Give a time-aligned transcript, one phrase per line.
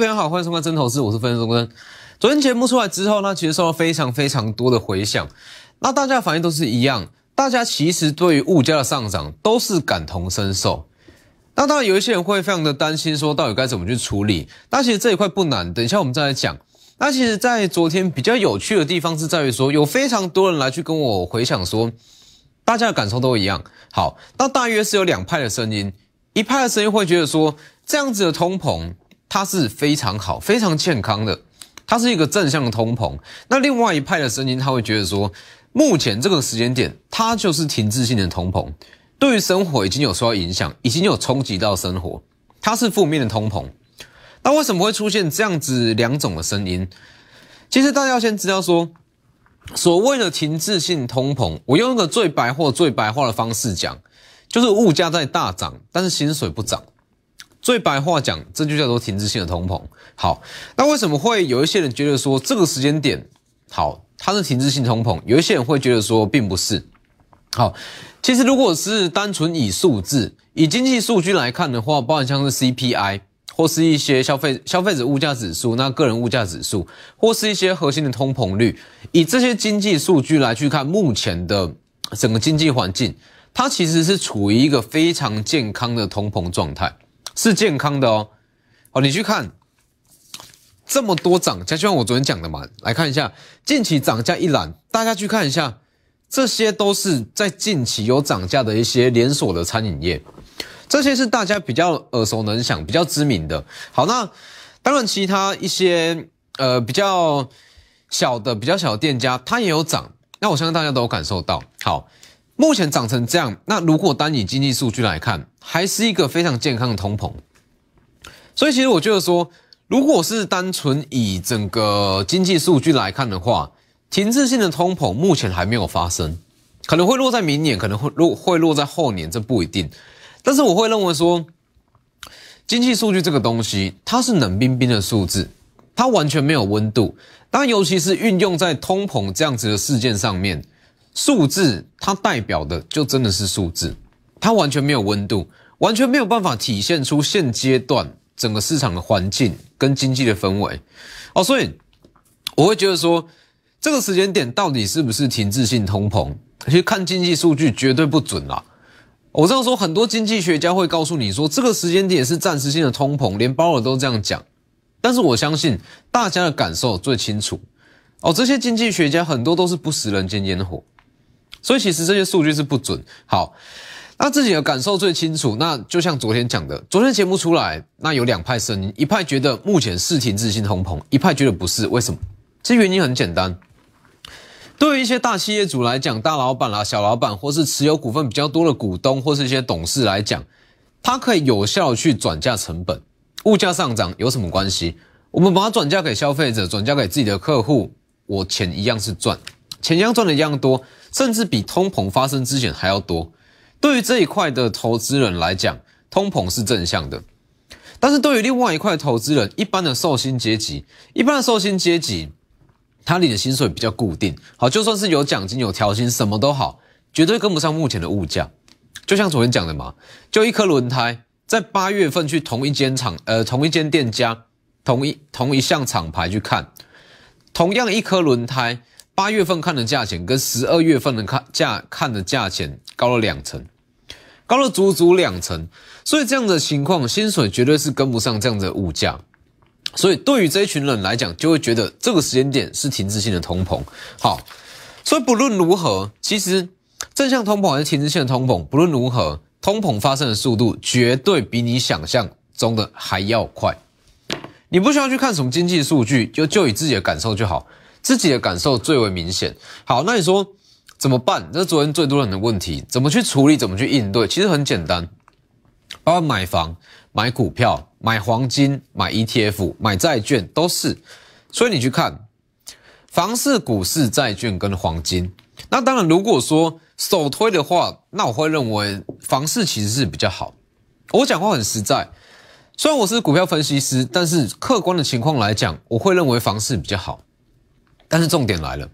[0.00, 1.68] 各位朋友好，欢迎收看《真投资》，我是分析师钟真。
[2.18, 5.28] 昨天节目出来之后呢，其实受到非常非常多的回响，
[5.80, 10.86] 那大家反应都是一样，大家其实对于物价的上涨都是感同身受。
[11.54, 14.48] 那当然有一些人会非常的担心，说到底该怎么去处理？
[14.70, 16.56] 那其实这一块不难，等一下我们再来讲。
[16.96, 21.92] 那其实，在昨天比较有趣的地方是在于说，有非常多人来去跟我回想说，
[22.64, 23.62] 大家的感受都一样。
[23.92, 25.92] 好，那大约是有两派的声音，
[26.32, 28.94] 一派的声音会觉得说，这样子的通膨
[29.30, 31.40] 它是非常好、非常健康的，
[31.86, 33.16] 它是一个正向的通膨。
[33.48, 35.32] 那另外一派的声音，他会觉得说，
[35.72, 38.72] 目前这个时间点，它就是停滞性的通膨，
[39.20, 42.20] 对于生活已经有受到影响，已经有冲击到生活，
[42.60, 43.70] 它是负面的通膨。
[44.42, 46.88] 那为什么会出现这样子两种的声音？
[47.68, 48.90] 其实大家要先知道说，
[49.76, 53.96] 所谓的停滞性通膨，我用一个最白或最白话的方式讲，
[54.48, 56.82] 就是物价在大涨，但是薪水不涨。
[57.62, 59.80] 最白话讲，这就叫做停滞性的通膨。
[60.14, 60.42] 好，
[60.76, 63.26] 那为什么会有一些人觉得说这个时间点
[63.70, 65.20] 好，它是停滞性通膨？
[65.26, 66.86] 有一些人会觉得说并不是。
[67.52, 67.74] 好，
[68.22, 73.20] 其实如果是单纯以数字、以经济数据来看的话，包含像是 CPI。
[73.52, 76.86] 或是一些消费消费者物价指数，那个人物价指数，
[77.18, 78.78] 或是一些核心的通膨率，
[79.12, 81.70] 以这些经济数据来去看目前的
[82.12, 83.14] 整个经济环境，
[83.52, 86.90] 它其实是处于一个非常健康的通膨状态，
[87.42, 88.28] 是健康的哦。
[88.90, 89.52] 好，你去看
[90.86, 93.32] 这么多涨价，就像我昨天讲的嘛，来看一下
[93.64, 95.78] 近期涨价一览，大家去看一下，
[96.28, 100.22] 这些都是在近期有涨价的一些连锁的餐饮业。
[100.86, 103.64] 这些是大家比较耳熟能详、比较知名的。
[103.90, 104.30] 好，那
[104.82, 107.48] 当然其他一些呃比较
[108.10, 110.12] 小的、比较小的店家，它也有涨。
[110.40, 111.62] 那我相信大家都有感受到。
[111.84, 112.06] 好，
[112.60, 117.32] 目前涨成这样，那如果单以经济数据来看，还是一个非常健康的通膨。
[118.54, 119.50] 所以其实我觉得说，
[119.88, 123.72] 如果是单纯以整个经济数据来看的话，
[124.10, 126.36] 停滞性的通膨目前还没有发生，
[126.84, 129.88] 可能会落在明年，可能会落会落在后年，这不一定。
[130.42, 131.46] 但是我会认为说，
[132.66, 135.48] 经济数据这个东西，它是冷冰冰的数字，
[135.96, 137.16] 它完全没有温度。
[137.48, 140.62] 当，尤其是运用在通膨这样子的事件上面，
[141.22, 143.94] 数字它代表的就真的是数字，
[144.40, 150.80] 它完全没有温度，完全没有办法体现出现阶段整个市场的环境跟经济的氛围。
[151.34, 151.70] 哦，所以
[152.56, 153.28] 我会觉得说，
[153.82, 156.32] 这个时间点到底是不是停滞性通膨，
[156.64, 158.64] 其实看经济数据绝对不准啦。
[159.30, 164.42] 我这样说，很多经济学家会告诉你说，这个时间点是暂时性的通膨，连鲍尔都这样讲。
[165.02, 165.78] 但是我相信
[166.10, 167.60] 大家的感受最清楚。
[168.22, 170.82] 哦，这些经济学家很多都是不食人间烟火，
[171.62, 173.02] 所以其实这些数据是不准。
[173.26, 173.54] 好，
[174.18, 175.56] 那自己的感受最清楚。
[175.56, 181.86] 那就像昨天讲的，昨天节目出来，那有两派声音，一派觉得目前是停滞性通膨，一派觉得不是。
[181.88, 182.18] 为什么？
[182.62, 183.58] 这原因很简单。
[184.78, 190.42] 对于一些大企业主来讲，大老板啦、小老板，或是持有股份比较多的股东，或是一些董事来讲，
[191.02, 193.00] 他可以有效去转嫁成本。
[193.44, 194.96] 物价上涨有什么关系？
[195.30, 197.92] 我们把它转嫁给消费者，转嫁给自己的客户，
[198.26, 199.38] 我钱一样是赚，
[199.80, 200.82] 钱一样赚的一样多，
[201.12, 203.32] 甚至比通膨发生之前还要多。
[203.80, 205.78] 对于这一块的投资人来讲，
[206.10, 207.22] 通膨是正向的。
[207.98, 212.32] 但是对于另外一块投资人，一般的寿星阶级，一般的寿星阶级。
[213.02, 216.80] 他领的薪水比较固定，好，就算是有奖金、有调薪，什么都好，
[217.14, 218.50] 绝对跟不上目前的物价。
[219.06, 219.94] 就像昨天讲的嘛，
[220.30, 224.44] 就一颗轮胎，在八月份去同一间厂，呃，同一间店家，
[224.84, 226.70] 同一同一项厂牌去看，
[227.54, 228.82] 同样一颗轮胎，
[229.20, 233.62] 八月份看的价钱跟十二月份的看价看的价钱高了两成，
[234.46, 235.68] 高了足足两成，
[236.06, 239.20] 所以这样的情况，薪水绝对是跟不上这样的物价。
[239.94, 243.82] 所以对于这一群人来讲，就会觉得这个时间点是停滞性的通膨。
[244.18, 244.40] 好，
[245.04, 246.70] 所以不论如何，其实
[247.12, 253.76] 正向通膨还是停滞性的通膨，不论如何，通膨发生的速度绝对比你想象中的还要快。
[254.70, 257.66] 你不需要去看什么经济数据，就就以自己的感受就好，
[258.02, 259.56] 自己的感受最为明显。
[259.84, 260.46] 好，那你说
[260.98, 261.50] 怎么办？
[261.52, 264.26] 这是昨天最多人的问题，怎么去处理，怎么去应对？
[264.28, 265.08] 其实很简单，
[266.04, 266.76] 包括买房。
[267.12, 270.96] 买股票、买黄金、买 ETF、买债券都是，
[271.50, 272.28] 所以你去看
[273.10, 275.32] 房市、股市、债券跟黄金。
[275.70, 280.54] 那当然，如果说首推的话，那我会认为房市其实是比较好。
[281.12, 282.08] 我讲话很实在，
[282.76, 287.24] 虽然我是股票分析师，但是客观的情况来讲，我会认为房市比较好。
[288.10, 288.90] 但是重点来了，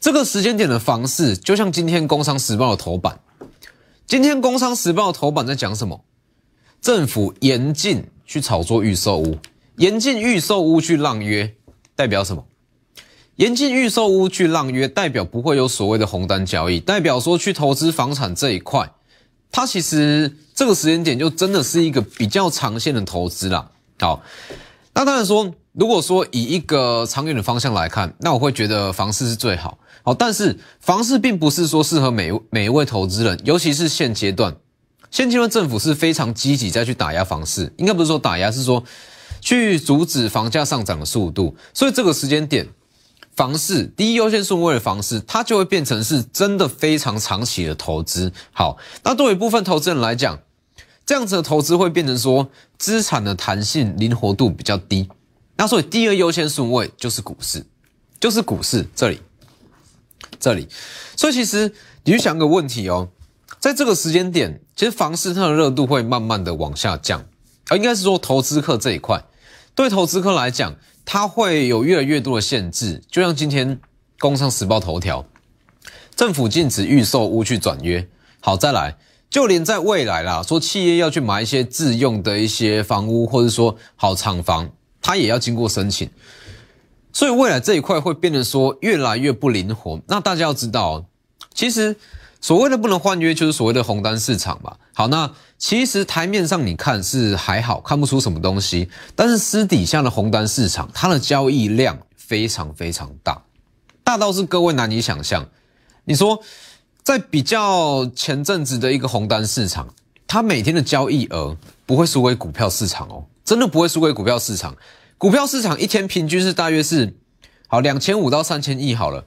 [0.00, 3.20] 这个时间点的房市，就像今天《工商时报》的头版，
[4.06, 6.02] 今天《工商时报》的头版在讲什么？
[6.80, 9.36] 政府严禁去炒作预售屋，
[9.76, 11.54] 严禁预售屋去让约，
[11.94, 12.46] 代表什么？
[13.36, 18.90] 严禁预售屋去让约，代表不会有所谓的红单交易，代表说去投资房产这一块，
[19.52, 23.70] 它其实这个时间点就真的是一个比较长线的投资啦。
[24.00, 24.22] 好，
[24.94, 29.76] 那当然说，如果说以一个长远的方向来看，那我会觉得房市是最好。
[30.04, 34.54] 好，但是房市并不是说适合每每一位投资人，尤其是现阶段，
[35.10, 38.84] 现阶段政府是非常积极在去打压房市，应该不是说打压，是说
[39.40, 42.66] 去阻止房价上涨的速度，所以这个时间点。
[43.34, 48.32] 房市第一优先顺位的房市，它就会变成是真的非常长期的投资。
[48.52, 50.38] 好，那对于部分投资人来讲，
[51.04, 52.48] 这样子的投资会变成说
[52.78, 55.08] 资产的弹性灵活度比较低。
[55.56, 57.64] 那所以第二优先顺位就是股市，
[58.20, 59.20] 就是股市这里，
[60.38, 60.68] 这里。
[61.16, 61.72] 所以其实
[62.04, 63.08] 你去想个问题哦，
[63.58, 67.24] 在这个时间点，其实房市它的热度会慢慢的往下降，
[67.68, 69.24] 而应该是说投资客这一块，
[69.74, 70.76] 对投资客来讲。
[71.06, 73.76] 它会有越来越多的限制，就像今天
[74.18, 75.22] 《工商时报》头条，
[76.16, 78.08] 政府禁止预售屋去转约。
[78.40, 78.96] 好，再来，
[79.28, 84.70] 就连在未来啦，说企业要去买一些自用的一些房屋，或者说好厂房，
[85.04, 86.10] 它也要经过申请。
[87.12, 90.00] 所以未来这一块会变得说越来越不灵活。
[90.08, 91.04] 那大家要知道，
[91.54, 91.94] 其实。
[92.40, 94.76] 所谓的不能换约，就是所谓的红单市场嘛。
[94.92, 98.90] 好，那其实台面上你看是还好，看不出什么东西。
[99.16, 103.42] 但是私底下的红单市场，它的交易量非常非常大，
[104.02, 105.48] 大到是各位难以想象。
[106.04, 106.38] 你说，
[107.02, 109.88] 在比较前阵子的一个红单市场，
[110.26, 111.56] 它每天的交易额
[111.86, 114.76] 不会输给股票市场哦，真的不会输给股票市场。
[115.18, 117.14] 股票市场一天平均是大约是
[117.68, 119.24] 好两千五到三千亿好了。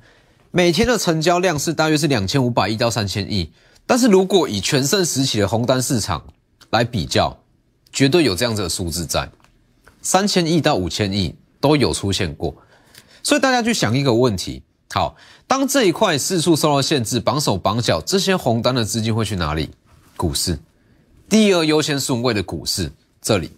[0.52, 3.52] 每天的成交量是大约是两千五百亿到三千亿，
[3.86, 6.24] 但是如果以全盛时期的红单市场
[6.72, 7.38] 来比较，
[7.92, 9.30] 绝对有这样子的数字在，
[10.02, 12.56] 三千亿到五千亿都有出现过。
[13.22, 14.63] 所以大家去想一个问题：
[14.94, 15.16] 好，
[15.46, 19.70] 当这一块四处受到限制，绑手绑脚，这些红单的资金会去哪里？
[20.16, 20.58] 股市，
[21.28, 22.92] 第二优先顺位的股市
[23.22, 23.52] 这里。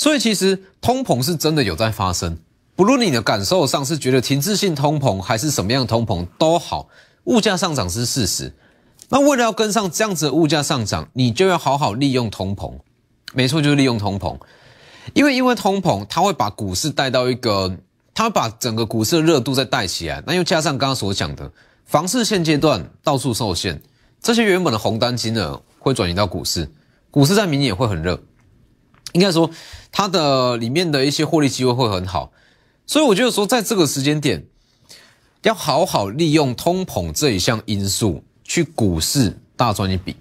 [0.00, 2.38] 所以其实通膨是真的有在发生。
[2.74, 6.88] 不论你的感受上是觉得停滞性通膨还是什么样通膨都好，
[7.24, 8.50] 物价上涨是事实。
[9.10, 12.72] 那为了要跟上这样子的物价上涨，你就要好好利用通膨。
[13.34, 14.38] 没错，就是利用通膨。
[15.12, 17.76] 因为因为通膨，它会把股市带到一个，
[18.14, 20.22] 它会把整个股市的热度再带起来。
[20.26, 21.52] 那又加上刚刚所讲的，
[21.84, 23.78] 房市现阶段到处受限，
[24.22, 26.66] 这些原本的红单金额会转移到股市，
[27.10, 28.18] 股市在明年也会很热。
[29.12, 29.50] 应该说，
[29.90, 32.32] 它的里面的一些获利机会会很好。
[32.86, 34.44] 所以我觉得说，在这个时间点，
[35.42, 40.16] 要好好利用通膨这一项因素去股市大赚一笔。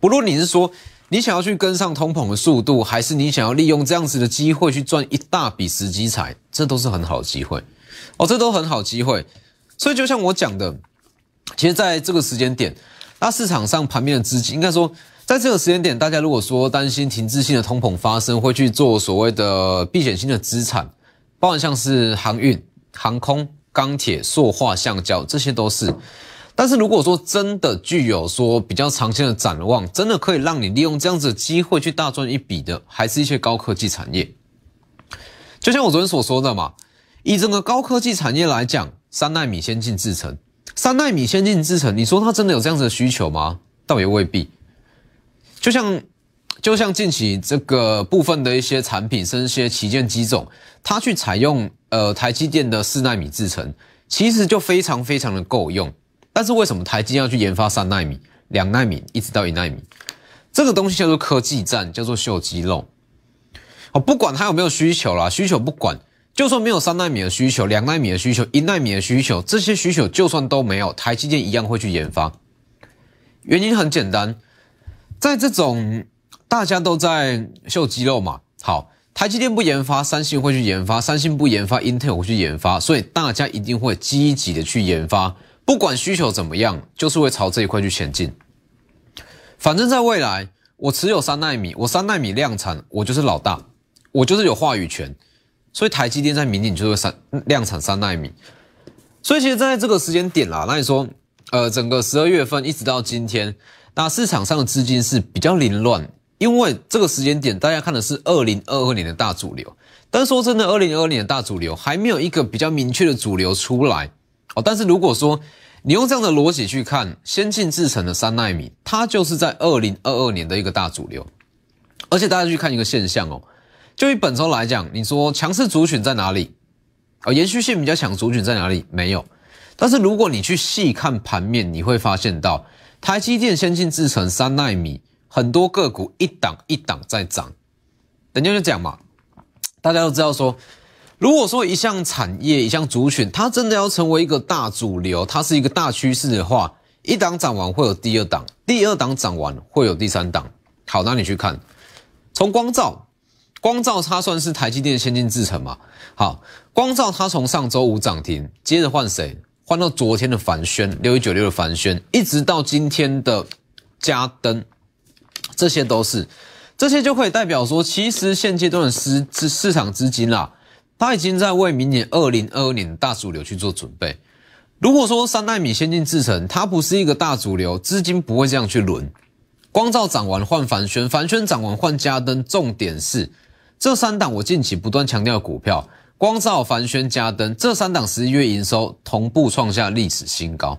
[0.00, 0.70] 不论你是说
[1.08, 7.62] 你想要去跟上通膨的速度，还是你想要利用这样子的机会去赚一大笔时机财，这都是很好的机会
[8.16, 9.24] 哦，这都很好机会。
[9.78, 10.78] 所以就像我讲的，
[11.56, 12.74] 其实在这个时间点，
[13.20, 14.90] 那市场上盘面的资金，应该说
[15.26, 20.88] 在这个时间点，大家如果说担心停滞性的通膨发生，会去做所谓的避险性的资产。
[21.40, 22.64] 包含像是航运、
[22.94, 25.92] 航空、钢铁、塑化、橡胶，这些都是。
[26.54, 34.32] 但是如果说真的具有说比较长线的展望，真的可以让你利用这样子的机会去大赚一笔的，还是一些高科技产业。
[35.58, 36.74] 就像我昨天所说的嘛，
[37.24, 40.38] 以整个高科技产业来讲，三纳米先进制程，
[40.76, 43.58] 三纳米先进制程，你说它真的有这样子的需求吗？
[43.86, 44.48] 倒也未必。
[45.60, 46.02] 就像。
[46.62, 50.48] 就像近期这个部分的一些产品，甚至一些旗舰机种，
[50.82, 53.72] 它去采用呃台积电的四纳米制程，
[54.08, 55.92] 其实就非常非常的够用。
[56.32, 59.76] 但是为什么台积电要去研发三纳米、两纳米一直到一纳米？
[60.50, 62.88] 这个东西叫做科技战，叫做秀肌肉。
[63.92, 66.00] 哦，不管它有没有需求啦，需求不管，
[66.34, 72.32] 就算没有三纳米的需求、两纳米的需求、一纳米的需求，这些需求就算都没有，台积电一样会去研发。
[73.42, 74.36] 原因很简单，
[75.26, 76.04] 在这种。
[76.48, 88.32] 大家都在秀肌肉嘛，好，台积电不研发，三星会去研发；三星不研发，Intel 会去研发，所以大家一定会积极的去研发，不管需求怎么样，就是会朝这一块去前进。
[89.58, 93.60] 反正在未来，我持有三纳米，我三纳米量产，我就是老大，
[94.12, 95.16] 我就是有话语权，
[95.72, 97.12] 所以台积电在明年就会三
[97.46, 98.30] 量产三纳米。
[99.20, 101.08] 所以其实在这个时间点啦，那你说，
[101.50, 103.56] 呃，整个十二月份一直到今天，
[103.96, 106.08] 那市场上的资金是比较凌乱。
[106.38, 109.74] 因为这个时间点，大家看的是二零二二年的大主流，
[110.10, 114.10] 但说真的，二零二二年的大主流还没有一个比较明确的主流出来
[114.54, 114.60] 哦。
[114.62, 115.40] 但是如果说
[115.80, 121.26] 你用这样的逻辑去看，先进制成的三纳米，它就是在二零二二年的一个大主流。
[122.10, 123.42] 而且大家去看一个现象哦，
[123.96, 126.54] 就以本周来讲，你说强势族群在哪里？
[127.24, 128.84] 呃，延续性比较强族群在哪里？
[128.90, 129.24] 没有。
[129.74, 132.66] 但是如果你去细看盘面，你会发现到
[133.00, 137.52] 台积电先进制程三纳米很多个股一档一档在涨。
[138.32, 138.98] 等下就讲嘛，
[139.80, 140.56] 大家都知道说，
[141.18, 150.50] 如果说一项产业一项族群，它真的要成为一个大主流，它是一个大趋势的话，一档涨完会有第二档，第二档涨完会有第三档。
[150.88, 151.60] 好，那你去看，
[152.32, 153.06] 从光照，
[153.60, 155.78] 光照它算是台积电先进制程嘛？
[156.14, 159.40] 好，光照它从上周五涨停，接着换谁？
[159.68, 163.44] 换到昨天的凡轩六一九六的凡轩，一直到今天的
[163.98, 164.64] 嘉登，
[165.56, 166.28] 这些都是，
[166.78, 170.52] 这些就可以代表说，其实现阶段的市市市场资金啦，
[170.96, 174.16] 它已经在为明年二零二二年大主流去做准备。
[174.78, 179.10] 如果说三纳米先进制程它不是一个大主流，资金不会这样去轮。
[179.72, 183.32] 光照涨完换凡轩，凡轩涨完换嘉登，重点是
[183.80, 185.88] 这三档我近期不断强调的股票。
[186.18, 190.78] 光照、凡轩、嘉登这三档十一月营收同步创下历史新高，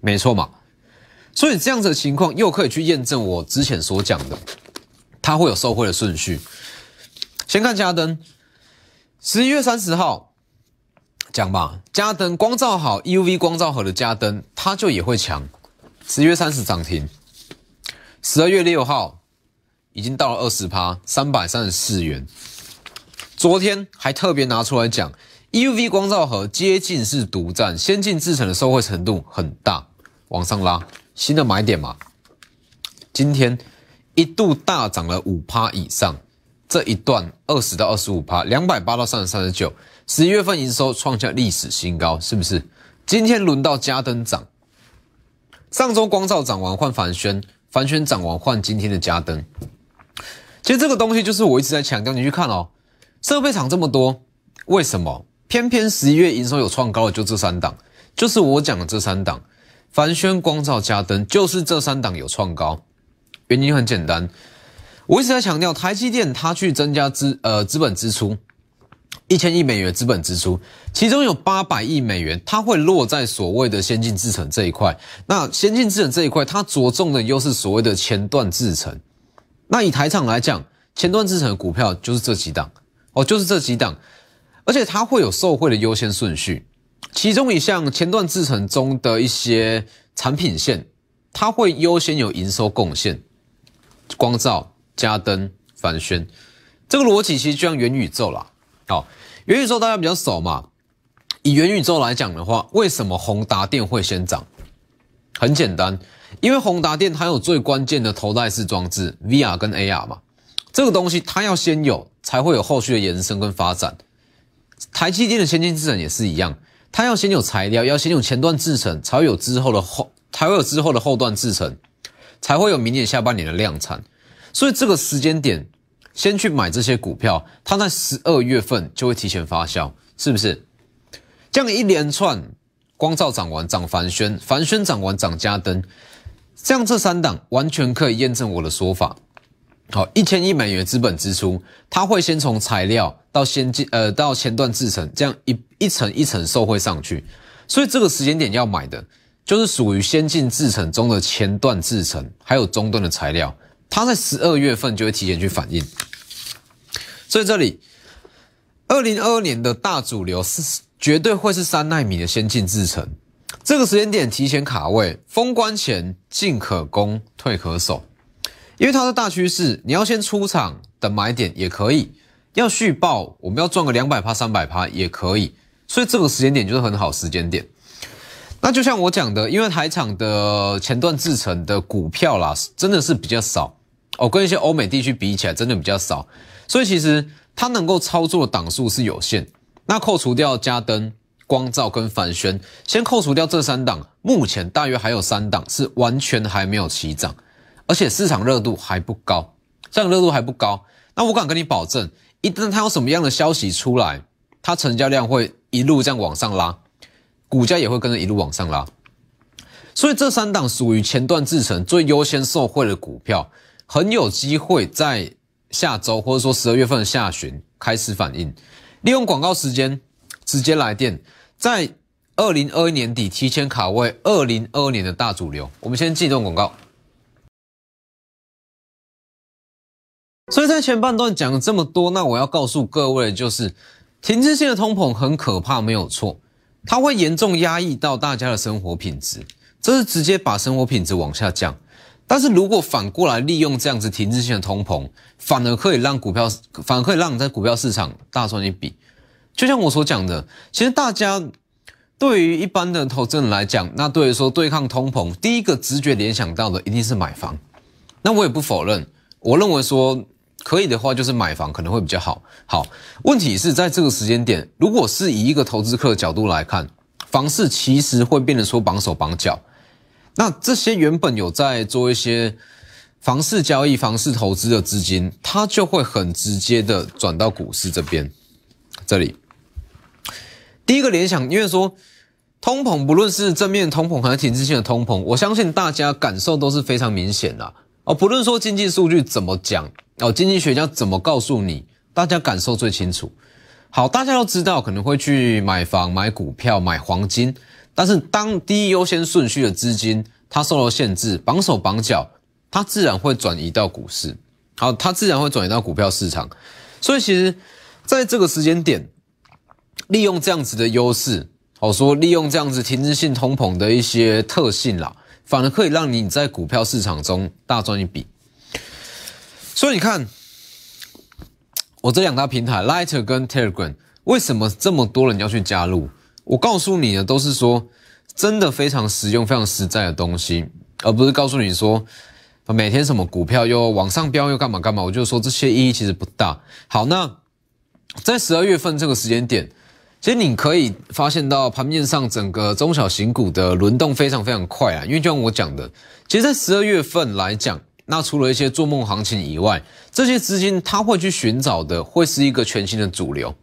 [0.00, 0.50] 没错嘛？
[1.32, 4.36] 所以这样子的情况又可以去验证我之前所讲的，
[5.22, 6.40] 它会有受惠的顺序。
[7.46, 8.18] 先看嘉登，
[9.20, 10.34] 十一月三十号
[11.32, 15.48] 讲吧，嘉登光照好 UV 光照好的嘉登，它就也会强。
[16.08, 17.08] 十一月三十涨停，
[18.20, 19.20] 十二月六号
[19.92, 22.26] 已经到了二十趴，三百三十四元。
[23.42, 25.12] 昨天还特别拿出来讲
[25.50, 29.84] ，EUV 光照盒接近是独占，先进制程的受惠程度很大，
[30.28, 31.96] 往上拉新的买点嘛。
[33.12, 33.58] 今天
[34.14, 36.14] 一度大涨了五趴以上，
[36.68, 39.72] 这一段二十到二十五趴，两百八到三十三十九，
[40.06, 42.64] 十一月份营收创下历史新高，是不是？
[43.04, 44.46] 今天轮到嘉登涨，
[45.72, 49.44] 上周光照涨完换凡轩，凡轩涨完换今天的嘉登。
[50.62, 52.68] 其实这个东西就是我一直在强调，你去看哦。
[53.22, 54.22] 设备厂这么多，
[54.66, 57.76] 为什么偏偏十一月营收有创高的就这三档？
[58.16, 59.40] 就是我讲的这三档，
[59.90, 62.82] 凡轩、光照、嘉登，就是这三档有创高。
[63.46, 64.28] 原因很简单，
[65.06, 68.36] 我一直在强调，台积电它去增加资呃资本支出
[69.28, 70.58] 一千亿美元资本支出，
[70.92, 74.98] 其中有八百亿美元，它会落在所谓的先进制程这一块。
[75.26, 78.98] 那先进制程这一块，它着重的又是所谓的前段制程。
[79.68, 80.64] 那以台厂来讲，
[80.94, 82.70] 前段制程的股票就是这几档。
[83.12, 83.98] 哦，就是这几档，
[84.64, 86.66] 而且它会有受惠的优先顺序，
[87.12, 90.86] 其中一项前段制程中的一些产品线，
[91.32, 93.22] 它会优先有营收贡献。
[94.16, 96.26] 光照、加灯、反宣，
[96.88, 98.46] 这个逻辑其实就像元宇宙啦。
[98.88, 99.06] 好，
[99.46, 100.68] 元宇宙大家比较熟嘛？
[101.42, 104.46] 以元宇宙来讲的话，为什么宏达电会先涨？
[105.38, 105.98] 很简单，
[106.40, 110.20] 因为宏达电它有最关键的头戴式装置 VR 跟 AR 嘛。
[110.72, 113.96] 这个东西它要先有，才会有后续的延伸跟发展。
[114.92, 116.58] 台积电的先进制程也是一样，
[116.90, 121.76] 它要先有材料，要先有前段制程，才会有之后的后，才会有之后的后段制程，
[122.40, 124.02] 才会有明年下半年的量产。
[124.52, 125.66] 所以这个时间点，
[126.14, 130.66] 先去买这些股票，它在十二月份就会提前发酵，是不是？
[131.50, 132.42] 这样一连串，
[132.96, 135.82] 光照涨完涨凡轩，凡轩涨完涨嘉登，
[136.56, 139.16] 这样这三档完全可以验证我的说法。
[139.94, 147.22] 好，一千亿美元资本支出，它会先从材料到先进，呃，到前段制成，这样一一层一层受惠上去。
[147.68, 149.04] 所以这个时间点要买的，
[149.44, 153.54] 就是属于先进制程中的前段制成，还有中段的材料，
[153.90, 155.84] 它在十二月份就会提前去反应。
[157.28, 157.78] 所以这里，
[158.88, 163.06] 二零二二年的大主流是绝对会是三纳米的先进制程，
[163.62, 168.02] 这个时间点提前卡位，封关前进可攻，退可守。
[168.82, 172.10] 因为它是大趋势，你要先出场等买点也可以，
[172.54, 175.54] 要续报，我们要赚个两百趴、三百趴也可以，
[175.86, 177.64] 所以这个时间点就是很好时间点。
[178.60, 183.72] 那就像我讲的，因为台厂的前段制成的股票啦，真的是比较少
[184.18, 186.26] 哦，跟一些欧美地区比起来，真的比较少，
[186.66, 187.24] 所以其实
[187.54, 189.46] 它能够操作的档数是有限。
[189.86, 191.12] 那扣除掉加灯、
[191.46, 197.36] 光照跟凡轩，先扣除掉这三档，目前大约还有三档是完全还没有起涨。
[197.86, 199.54] 而且市场热度还不高，
[199.90, 200.84] 市场热度还不高，
[201.14, 202.10] 那我敢跟你保证，
[202.40, 204.22] 一旦它有什么样的消息出来，
[204.62, 206.78] 它成交量会一路这样往上拉，
[207.48, 208.86] 股价也会跟着一路往上拉。
[209.94, 213.50] 所以这三档属于前段制成最优先受惠的股票，
[213.84, 215.30] 很有机会在
[215.70, 218.54] 下周或者说十二月份下旬开始反应，
[219.02, 220.00] 利用广告时间
[220.46, 221.20] 直接来电，
[221.58, 221.90] 在
[222.36, 225.70] 二零二一年底提前卡位二零二二年的大主流。
[225.80, 226.72] 我们先记一段广告。
[230.50, 233.74] 所以在前半段讲了这么多，那我要告诉各位的就是，
[234.20, 236.38] 停滞性的通膨很可怕，没有错，
[236.84, 239.40] 它会严重压抑到大家的生活品质，
[239.80, 241.76] 这是直接把生活品质往下降。
[242.26, 245.08] 但是如果反过来利用这样子停滞性的通膨，
[245.38, 246.50] 反而可以让股票，
[246.84, 248.94] 反而可以让你在股票市场大赚一笔。
[249.54, 251.42] 就像我所讲的，其实大家
[252.18, 257.58] 对于一般的投资人来讲，那对于说对抗通膨，第一个直觉联想到的一定是买房。
[258.22, 259.06] 那我也不否认，
[259.40, 260.24] 我认为说
[260.62, 262.42] 可以的话，就是买房可能会比较好。
[262.66, 262.86] 好，
[263.24, 266.88] 问题是在这个时间点，如果是以一个投资客的角度来看，
[267.30, 269.58] 房市其实会变得说绑手绑脚。
[270.36, 272.56] 那这些原本有在做一些
[273.20, 278.30] 房市交易、房市投资的资金，它就会很直接的转到股市这边。
[279.06, 279.36] 这里
[280.86, 281.94] 第一个联想，因为说
[282.60, 288.14] 通膨，不论是正面通膨还是停滞性的通膨，我相信大家感受都是非常明显的哦。
[288.14, 289.90] 不论说经济数据怎么讲
[290.22, 293.30] 哦，经济学家怎么告诉你，大家感受最清楚。
[293.90, 297.54] 好，大家都知道可能会去买房、买股票、买黄金。
[297.94, 302.30] 但是，当第一优先顺序的资金它受到限制，绑手绑脚，
[302.70, 304.34] 它自然会转移到股市，
[304.78, 306.48] 好，它自然会转移到股票市场。
[307.00, 307.54] 所以，其实
[308.06, 309.10] 在这个时间点，
[310.06, 315.14] 利用这样子的优势，好说利用这样子停滞性通膨的一些特性啦，
[315.44, 318.26] 反而可以让你在股票市场中大赚一笔。
[319.74, 320.26] 所以，你看
[322.02, 326.08] 我这两大平台，Lighter 跟 Telegram，为什么这么多人要去加入？
[326.44, 327.86] 我告诉你的都是说
[328.34, 330.66] 真的非常实用、非常实在的东西，
[331.02, 332.04] 而不是告诉你说
[332.66, 335.02] 每天什么股票又往上飙又干嘛干嘛。
[335.02, 336.60] 我就说这些意义其实不大。
[336.88, 337.38] 好，那
[338.22, 339.70] 在十二月份这个时间点，
[340.20, 345.04] 其实你可以发现到盘面上整个中小型股的轮动非常非常快啊。
[345.04, 345.90] 因为就像我讲的，
[346.28, 353.54] 其实，在十二月份来讲，那除了一些做梦行情以外，这些资金它会去寻找的会是一个全新的主流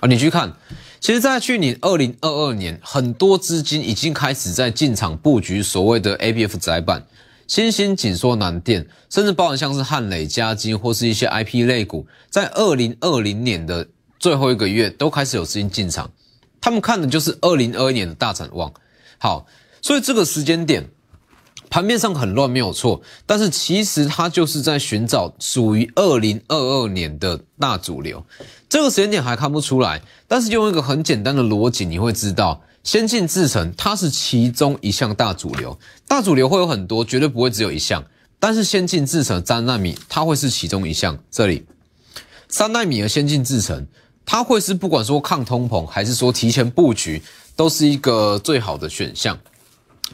[0.00, 0.06] 啊。
[0.06, 0.52] 你去看。
[1.00, 7.06] 其实，在去年二零二二年，很多资金已经开始在进场布局所谓的 A B F 窄板、
[7.46, 13.86] 新兴紧缩难电，甚至包含像是汉磊、嘉金或是一些 I P 类股，在二零二零年的
[14.18, 16.10] 最后一个月都开始有资金进场。
[16.60, 18.72] 他们看的就是二零二一年的大展望。
[19.18, 19.46] 好，
[19.80, 20.84] 所以这个时间点，
[21.70, 28.24] 盘面上很乱没有错，但是其实它就是在寻找属于二零二二年的大主流。
[28.68, 38.04] 这个时间点还看不出来，但是用一个很简单的逻辑，你会知道，先进制程它是其中一项大主流，大主流会有很多，绝对不会只有一项。
[38.40, 41.18] 但是先进制程三纳米，它会是其中一项。
[41.30, 41.66] 这里
[42.48, 43.86] 三纳米的先进制程，
[44.24, 47.22] 它会是不管说抗通膨，还是说提前布局，
[47.56, 49.38] 都是一个最好的选项。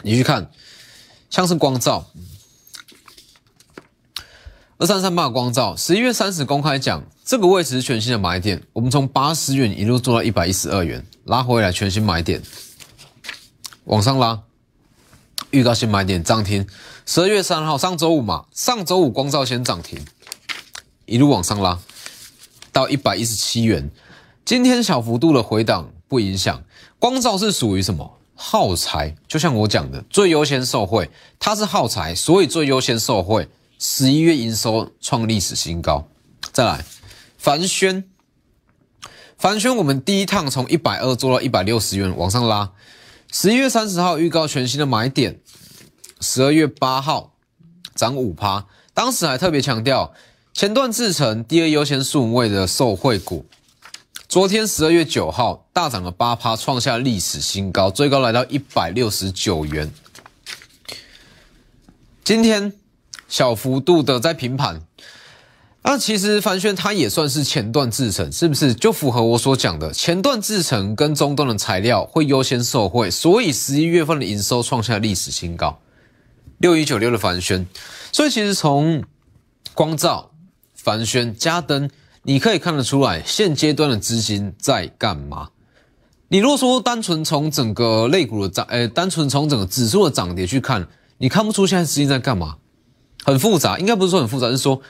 [0.03, 0.51] 你去看，
[1.31, 2.07] 像是光照。
[4.77, 8.61] 二三三八光照，十一月三十公开讲，这个位置是全新的买点。
[8.73, 12.43] 我们从八十元一路做到一百一十二元，拉回来全新买点，
[13.85, 14.43] 往上拉，
[15.51, 16.67] 预告新买点涨停。
[17.07, 20.05] 十二月三号上周五嘛，上周五光照先涨停，
[21.07, 21.79] 一路往上拉
[22.73, 23.91] 到一百一十七元。
[24.45, 26.63] 今天小幅度的回档不影响。
[26.99, 29.15] 光照是属于什么耗材？
[29.27, 33.49] 就像我讲的，最优先受惠，它是耗材，所以最优先受惠。
[33.79, 36.07] 十一月营收创历史新高，
[36.53, 36.85] 再来，
[37.39, 38.05] 凡轩，
[39.39, 42.71] 凡轩，我们第一趟从一百二做到一百六十元往上拉。
[43.33, 45.41] 十一月三十号预告全新的买点，
[46.21, 47.33] 十二月八号
[47.95, 50.13] 涨五趴，当时还特别强调
[50.53, 53.47] 前段制成第二优先顺位的受惠股。
[54.35, 59.89] 昨天十二月九号大涨了八趴，创下历史新高，最高来到一百六十九元。
[62.25, 62.73] 今天。
[63.29, 64.83] 小幅度的在平盘，
[65.83, 75.79] 那其实凡轩它也算是前段制成，是不是就符合我所讲的前段制成跟中段的材料会优先受惠，所以十一月份的营收创下历史新高，
[76.59, 77.69] 六一九六的凡轩，
[78.11, 79.05] 所以其实从
[79.75, 80.33] 光照、
[80.75, 81.89] 凡轩、嘉登，
[82.27, 85.51] 你可以看得出来现阶段的资金在干嘛？
[86.29, 92.57] 你如果说单纯从整个类股的涨，呃，单纯从整个指数的涨跌去看，你看不出现在资金在干嘛？
[93.25, 94.81] 很复杂，应该不是说很复杂，是说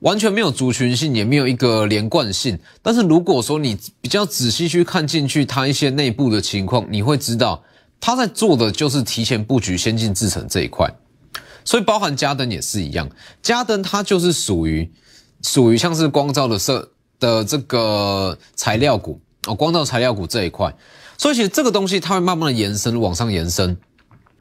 [0.00, 2.58] 完全没有族群性，也没有一个连贯性。
[2.82, 7.62] 但是如果说你比较仔细去看进去，它一些内部的情况，你会知道
[8.00, 10.90] 他在做的就是提前布局先进制程这一块。
[11.66, 13.10] 所以包含嘉登也是一样，
[13.42, 14.90] 嘉登它就是属于
[15.42, 20.74] 属于像是光照的色的这个材料股哦，光照材料股这一块。
[21.16, 23.76] 所以其实这个东西它会慢慢的延伸往上延伸。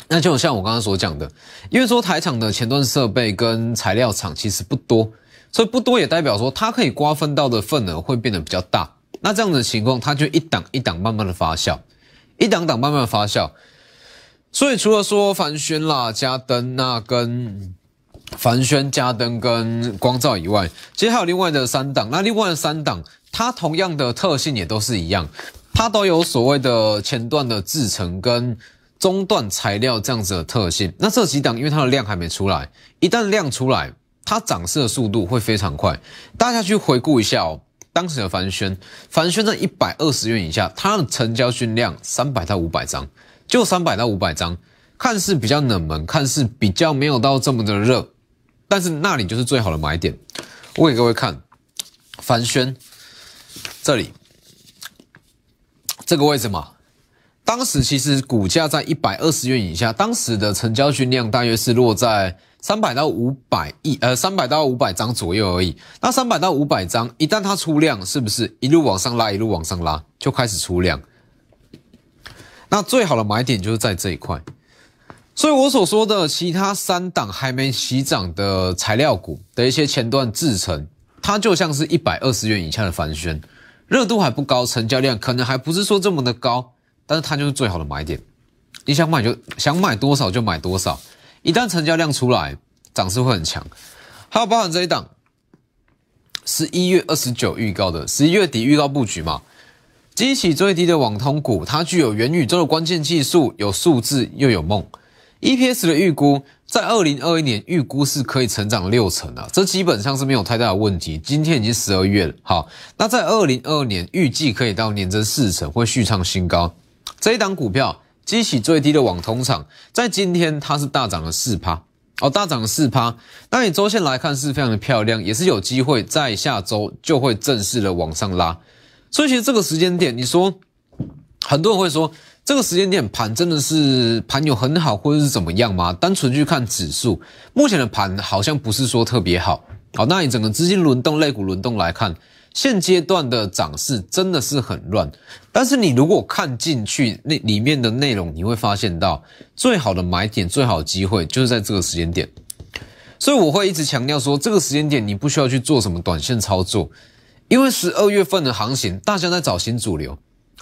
[0.10, 1.30] 那就像我刚刚所讲的，
[1.70, 5.12] 因为说台厂的前端设备跟材料厂其实不多，
[5.52, 8.94] 所以不多也代表说它可以瓜分到的份额会变得比较大。
[9.20, 11.80] 那这样的情况，它就一档一档慢慢的发酵，
[12.38, 13.52] 一档档慢慢的发酵。
[14.52, 17.76] 所以除了说凡轩啦、嘉登那跟
[18.38, 22.10] 凡轩、嘉登跟光照以外，其实还有另外的三档。
[22.12, 25.28] 那另外的三档，它同样的特性也都是一样，
[25.74, 28.58] 它都有所谓的前段的制成跟
[29.00, 30.94] 中段材料这样子的特性。
[31.00, 32.70] 那这几档因为它的量还没出来，
[33.00, 33.92] 一旦量出来，
[34.24, 36.00] 它涨势的速度会非常快。
[36.38, 37.62] 大家去回顾一下哦。
[37.92, 38.78] 当时的凡轩，
[39.10, 43.08] 凡轩在一百二十元以下，它的成交均量三百到五百张，
[43.48, 44.56] 就三百到五百张，
[45.00, 48.08] 看似比较冷门，看似比较没有到这么的热，
[48.68, 50.18] 但是那里就是最好的买点。
[50.76, 51.42] 我给各位看，
[52.20, 52.76] 凡轩
[53.82, 54.14] 这里
[56.06, 56.72] 这个位置嘛，
[57.44, 62.38] 当时其实股价在一百二十元以下，当时的成交均量大约是落在。
[62.60, 65.78] 三百到五百亿，呃，三百到五百张左右而已。
[66.02, 71.02] 那三百到五百张，一旦它出量，是不是一路往上拉，一路往上拉，就开始出量？
[72.68, 74.42] 那最好的买点就是在这一块。
[75.38, 80.88] 所以我所说的其他三档还没起涨的材料股的一些前段制成，
[81.22, 83.40] 它就像是一百二十元以下的凡轩，
[83.86, 86.74] 热度还不高，成交量可能还不是说这么的高，
[87.06, 88.20] 但是它就是最好的买点。
[88.86, 91.00] 你想买就想买多少就买多少。
[91.44, 92.58] 一旦成交量出来，
[92.96, 93.64] 涨势会很强。
[94.30, 95.08] 还有包含这一档，
[96.46, 99.44] 十一月二十九预告的，十一月底预告布局嘛。
[100.16, 104.84] 激起最低的网通股，它具有元宇宙的关键技术，有数字又有梦。
[105.48, 111.18] EPS 的预估，在二零二一年预估是可以成长六成啊，这基本上是没有太大的问题。
[111.18, 116.76] 今天已经十二月了，好，那在二零二二年预计可以到年增四成，会续创新高。
[117.22, 118.02] 这一档股票。
[118.26, 121.82] 激起最低的网通厂，在今天它是大涨了四趴
[122.20, 123.16] 哦，大涨了四趴。
[123.50, 128.60] 那你周线来看是非常的漂亮，也是有机会在下周就会正式的往上拉。
[129.10, 130.54] 所以其实这个时间点，你说
[131.46, 132.12] 很多人会说
[132.48, 135.92] 这个时间点盘真的是盘有很好或者是怎么样吗？
[135.92, 137.20] 单纯去看指数，
[137.52, 139.62] 目前的盘好像不是说特别好。
[139.96, 142.16] 好，那你整个资金轮动、类股轮动来看。
[142.54, 145.12] 现阶段的涨势真的是很乱，
[145.52, 149.22] 但是你如果看进去那里面的内容，你会发现到
[149.54, 152.30] 最好的买点、最好的机会就是在这个时间点。
[153.20, 156.90] 所以我会一直强调说，这个时间点你不需要去做什么短线操作，
[157.50, 160.18] 因为十二月份的行情，大家在找新主流，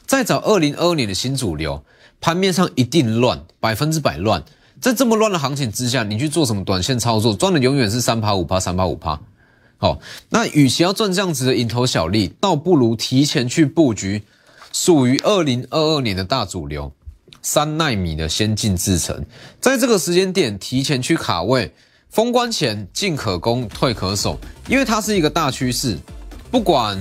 [0.06, 1.84] 再找二零二二年的新主流，
[2.22, 4.44] 盘面上一定乱，百分之百乱。
[4.82, 9.20] 在这么乱的行情之下，你去做什么短线操作，赚的永远是三趴五趴，三趴五趴。
[9.78, 14.24] 好，那与其要赚这样子的蝇头小利，倒不如提前去布局
[14.72, 16.92] 属于二零二二年的大主流
[17.42, 19.26] 三纳米的先进制程，
[19.60, 21.74] 在这个时间点提前去卡位，
[22.10, 25.98] 封关前进可攻，退可守，因为它是一个大趋势，
[26.50, 26.98] 不管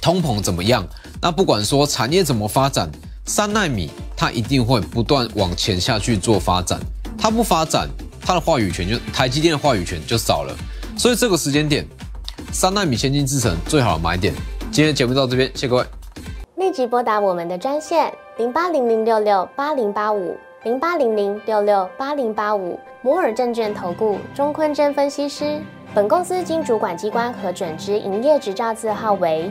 [0.00, 0.86] 通膨怎么样，
[1.20, 2.90] 那不管说产业怎么发展，
[3.26, 6.78] 三纳米它一定会不断往前下去做发展，
[7.18, 7.88] 它不发展，
[8.20, 10.54] 它的话语权就台积电的话语权就少了。
[10.96, 11.86] 所以这个时间点，
[12.52, 14.34] 三纳米先进制程最好的买点。
[14.70, 15.84] 今天节目到这边，谢各位。
[16.56, 25.60] 立即拨打我们的专线零八零零六六八零八五零八零零六六八零八五摩尔证券投顾钟坤真分析师。
[25.94, 29.50] 本公司经主管机关核准之营业执照字号为